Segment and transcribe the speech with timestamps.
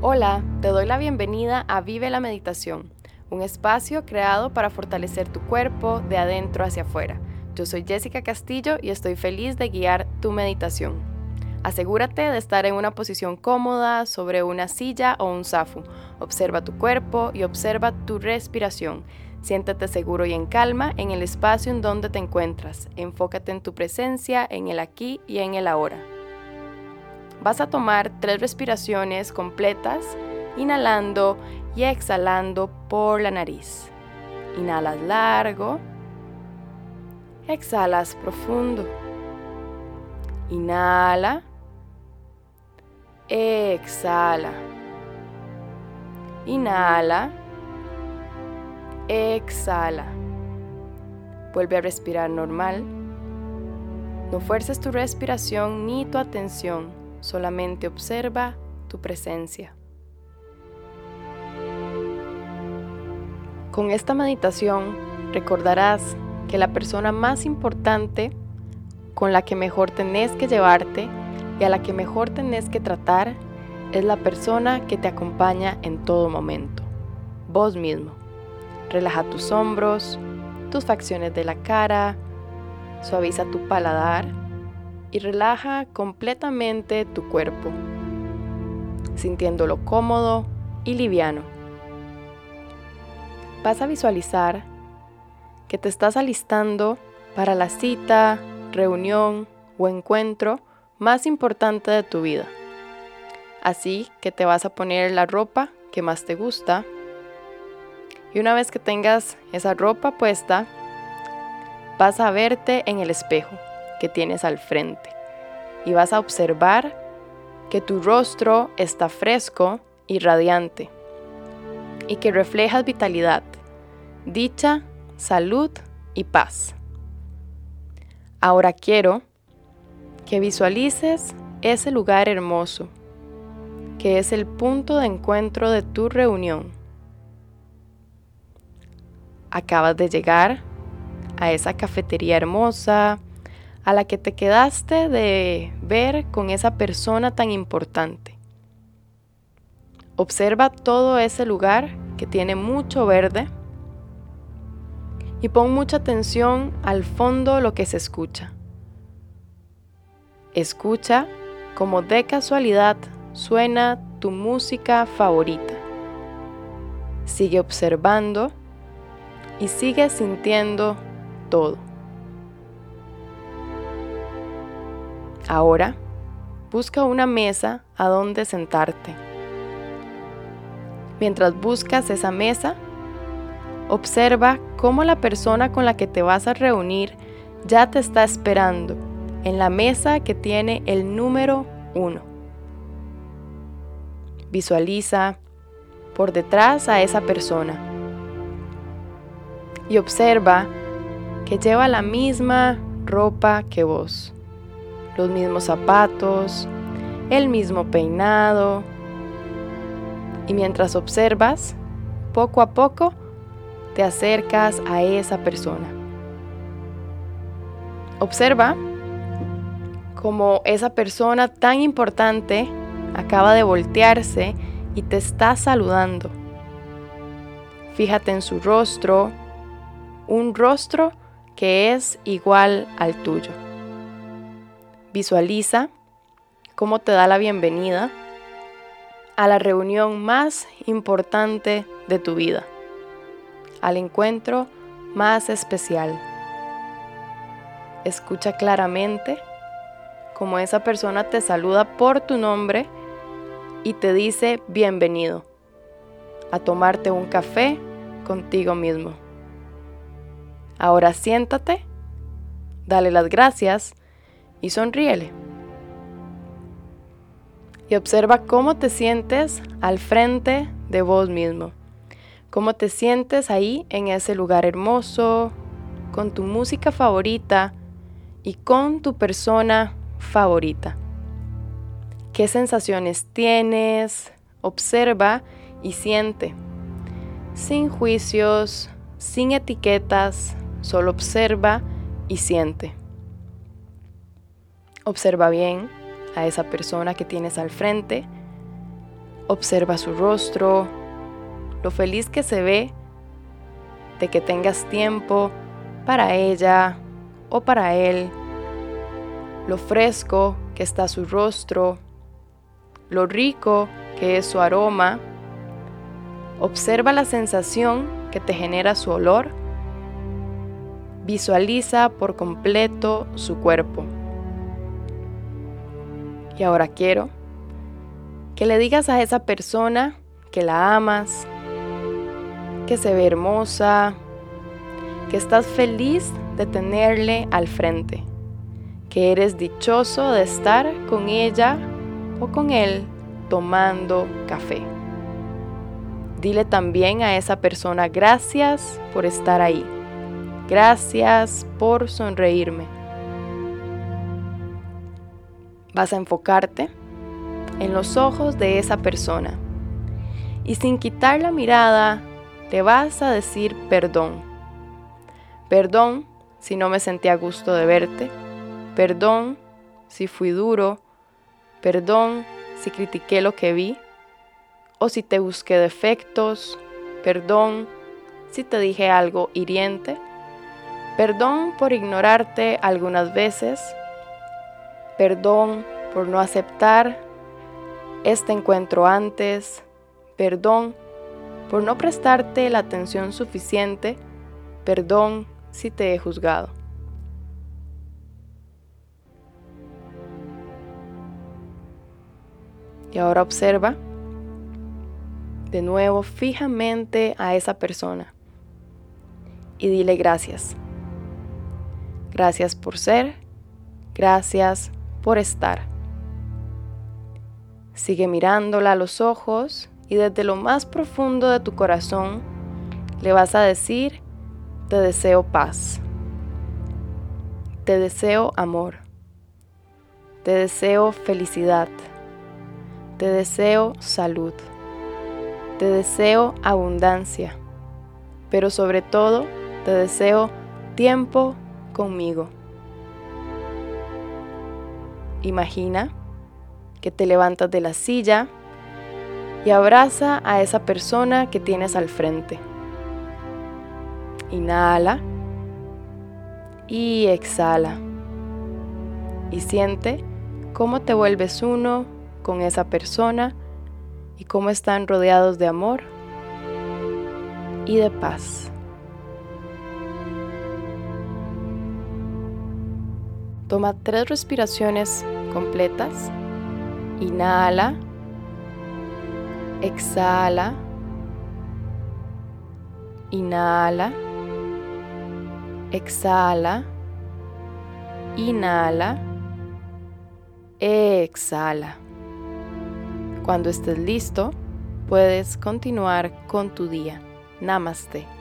[0.00, 2.92] Hola, te doy la bienvenida a Vive la Meditación,
[3.30, 7.18] un espacio creado para fortalecer tu cuerpo de adentro hacia afuera.
[7.56, 11.02] Yo soy Jessica Castillo y estoy feliz de guiar tu meditación.
[11.64, 15.82] Asegúrate de estar en una posición cómoda sobre una silla o un zafu.
[16.20, 19.02] Observa tu cuerpo y observa tu respiración.
[19.42, 22.88] Siéntate seguro y en calma en el espacio en donde te encuentras.
[22.94, 26.17] Enfócate en tu presencia, en el aquí y en el ahora.
[27.42, 30.04] Vas a tomar tres respiraciones completas,
[30.56, 31.38] inhalando
[31.76, 33.90] y exhalando por la nariz.
[34.58, 35.78] Inhalas largo,
[37.46, 38.84] exhalas profundo.
[40.50, 41.42] Inhala,
[43.28, 44.50] exhala.
[46.44, 47.30] Inhala,
[49.06, 50.06] exhala.
[51.54, 52.82] Vuelve a respirar normal.
[54.32, 58.56] No fuerces tu respiración ni tu atención solamente observa
[58.88, 59.74] tu presencia.
[63.70, 64.96] Con esta meditación
[65.32, 66.16] recordarás
[66.48, 68.32] que la persona más importante
[69.14, 71.08] con la que mejor tenés que llevarte
[71.60, 73.34] y a la que mejor tenés que tratar
[73.92, 76.82] es la persona que te acompaña en todo momento,
[77.48, 78.12] vos mismo.
[78.90, 80.18] Relaja tus hombros,
[80.70, 82.16] tus facciones de la cara,
[83.02, 84.26] suaviza tu paladar
[85.10, 87.70] y relaja completamente tu cuerpo,
[89.16, 90.46] sintiéndolo cómodo
[90.84, 91.42] y liviano.
[93.62, 94.64] Vas a visualizar
[95.66, 96.98] que te estás alistando
[97.34, 98.38] para la cita,
[98.72, 99.48] reunión
[99.78, 100.60] o encuentro
[100.98, 102.46] más importante de tu vida.
[103.62, 106.84] Así que te vas a poner la ropa que más te gusta.
[108.34, 110.66] Y una vez que tengas esa ropa puesta,
[111.98, 113.56] vas a verte en el espejo
[114.00, 115.10] que tienes al frente
[115.84, 116.96] y vas a observar
[117.70, 120.90] que tu rostro está fresco y radiante
[122.08, 123.42] y que reflejas vitalidad,
[124.24, 124.82] dicha,
[125.16, 125.70] salud
[126.14, 126.74] y paz.
[128.40, 129.22] Ahora quiero
[130.26, 132.88] que visualices ese lugar hermoso,
[133.98, 136.70] que es el punto de encuentro de tu reunión.
[139.50, 140.62] Acabas de llegar
[141.38, 143.18] a esa cafetería hermosa,
[143.84, 148.38] a la que te quedaste de ver con esa persona tan importante.
[150.16, 153.48] Observa todo ese lugar que tiene mucho verde
[155.40, 158.52] y pon mucha atención al fondo lo que se escucha.
[160.54, 161.28] Escucha
[161.76, 162.96] como de casualidad
[163.32, 165.74] suena tu música favorita.
[167.24, 168.50] Sigue observando
[169.60, 170.96] y sigue sintiendo
[171.50, 171.87] todo.
[175.48, 175.94] Ahora,
[176.70, 179.14] busca una mesa a donde sentarte.
[181.20, 182.74] Mientras buscas esa mesa,
[183.88, 187.16] observa cómo la persona con la que te vas a reunir
[187.66, 188.94] ya te está esperando
[189.42, 192.20] en la mesa que tiene el número 1.
[194.52, 195.38] Visualiza
[196.14, 197.74] por detrás a esa persona
[199.88, 200.66] y observa
[201.46, 204.34] que lleva la misma ropa que vos
[205.18, 206.68] los mismos zapatos,
[207.28, 208.84] el mismo peinado.
[210.46, 211.74] Y mientras observas,
[212.32, 213.12] poco a poco
[213.94, 215.88] te acercas a esa persona.
[218.20, 218.76] Observa
[220.14, 222.68] como esa persona tan importante
[223.14, 224.54] acaba de voltearse
[224.94, 226.30] y te está saludando.
[227.94, 229.32] Fíjate en su rostro,
[230.28, 231.12] un rostro
[231.56, 233.50] que es igual al tuyo.
[235.12, 235.88] Visualiza
[236.74, 238.10] cómo te da la bienvenida
[239.36, 242.66] a la reunión más importante de tu vida,
[243.80, 244.66] al encuentro
[245.14, 246.20] más especial.
[248.04, 249.38] Escucha claramente
[250.34, 252.86] cómo esa persona te saluda por tu nombre
[253.84, 255.42] y te dice bienvenido
[256.50, 257.78] a tomarte un café
[258.26, 259.14] contigo mismo.
[260.78, 261.82] Ahora siéntate,
[262.86, 263.94] dale las gracias
[264.60, 265.32] y sonríele.
[267.88, 271.72] Y observa cómo te sientes al frente de vos mismo.
[272.50, 275.52] Cómo te sientes ahí en ese lugar hermoso,
[276.12, 277.74] con tu música favorita
[278.42, 280.96] y con tu persona favorita.
[282.32, 284.32] ¿Qué sensaciones tienes?
[284.60, 285.42] Observa
[285.82, 286.54] y siente.
[287.54, 291.82] Sin juicios, sin etiquetas, solo observa
[292.28, 292.97] y siente.
[295.08, 295.88] Observa bien
[296.36, 298.26] a esa persona que tienes al frente.
[299.46, 300.86] Observa su rostro,
[301.82, 302.92] lo feliz que se ve
[304.20, 305.50] de que tengas tiempo
[306.04, 306.98] para ella
[307.48, 308.28] o para él,
[309.66, 311.96] lo fresco que está su rostro,
[313.08, 313.88] lo rico
[314.20, 315.20] que es su aroma.
[316.60, 319.48] Observa la sensación que te genera su olor.
[321.24, 324.04] Visualiza por completo su cuerpo.
[326.58, 327.30] Y ahora quiero
[328.56, 330.16] que le digas a esa persona
[330.50, 331.46] que la amas,
[332.86, 334.14] que se ve hermosa,
[335.30, 338.24] que estás feliz de tenerle al frente,
[339.08, 341.78] que eres dichoso de estar con ella
[342.40, 343.04] o con él
[343.48, 344.82] tomando café.
[346.40, 349.84] Dile también a esa persona gracias por estar ahí.
[350.68, 352.97] Gracias por sonreírme.
[355.94, 356.90] Vas a enfocarte
[357.80, 359.58] en los ojos de esa persona.
[360.64, 362.22] Y sin quitar la mirada,
[362.70, 364.42] te vas a decir perdón.
[365.68, 366.26] Perdón
[366.60, 368.30] si no me sentí a gusto de verte.
[368.94, 369.58] Perdón
[370.08, 371.00] si fui duro.
[371.80, 372.44] Perdón
[372.80, 373.96] si critiqué lo que vi.
[374.98, 376.78] O si te busqué defectos.
[377.22, 377.88] Perdón
[378.50, 380.18] si te dije algo hiriente.
[381.16, 383.80] Perdón por ignorarte algunas veces.
[385.18, 385.84] Perdón
[386.14, 387.18] por no aceptar
[388.22, 389.82] este encuentro antes,
[390.36, 390.94] perdón
[391.68, 394.16] por no prestarte la atención suficiente,
[394.84, 396.70] perdón si te he juzgado.
[403.12, 403.96] Y ahora observa
[405.72, 408.34] de nuevo fijamente a esa persona
[409.78, 410.76] y dile gracias.
[412.30, 413.34] Gracias por ser,
[414.14, 414.92] gracias
[415.22, 415.82] por estar.
[417.94, 422.40] Sigue mirándola a los ojos y desde lo más profundo de tu corazón
[423.20, 424.20] le vas a decir,
[424.88, 426.00] te deseo paz,
[427.84, 428.96] te deseo amor,
[430.44, 431.88] te deseo felicidad,
[433.18, 434.54] te deseo salud,
[435.78, 437.56] te deseo abundancia,
[438.50, 439.46] pero sobre todo
[439.84, 440.50] te deseo
[440.94, 441.54] tiempo
[441.92, 442.48] conmigo.
[445.42, 446.10] Imagina
[447.00, 448.48] que te levantas de la silla
[449.64, 452.58] y abraza a esa persona que tienes al frente.
[454.50, 455.20] Inhala
[456.86, 457.98] y exhala.
[459.50, 460.24] Y siente
[460.72, 462.06] cómo te vuelves uno
[462.42, 463.54] con esa persona
[464.38, 466.02] y cómo están rodeados de amor
[467.86, 468.70] y de paz.
[473.68, 476.30] Toma tres respiraciones completas
[477.20, 477.94] Inhala.
[479.82, 480.74] Exhala.
[483.30, 484.12] Inhala.
[485.90, 486.84] Exhala.
[488.36, 489.18] Inhala.
[490.78, 491.96] Exhala.
[493.44, 494.52] Cuando estés listo,
[495.08, 497.20] puedes continuar con tu día.
[497.60, 498.37] Namaste.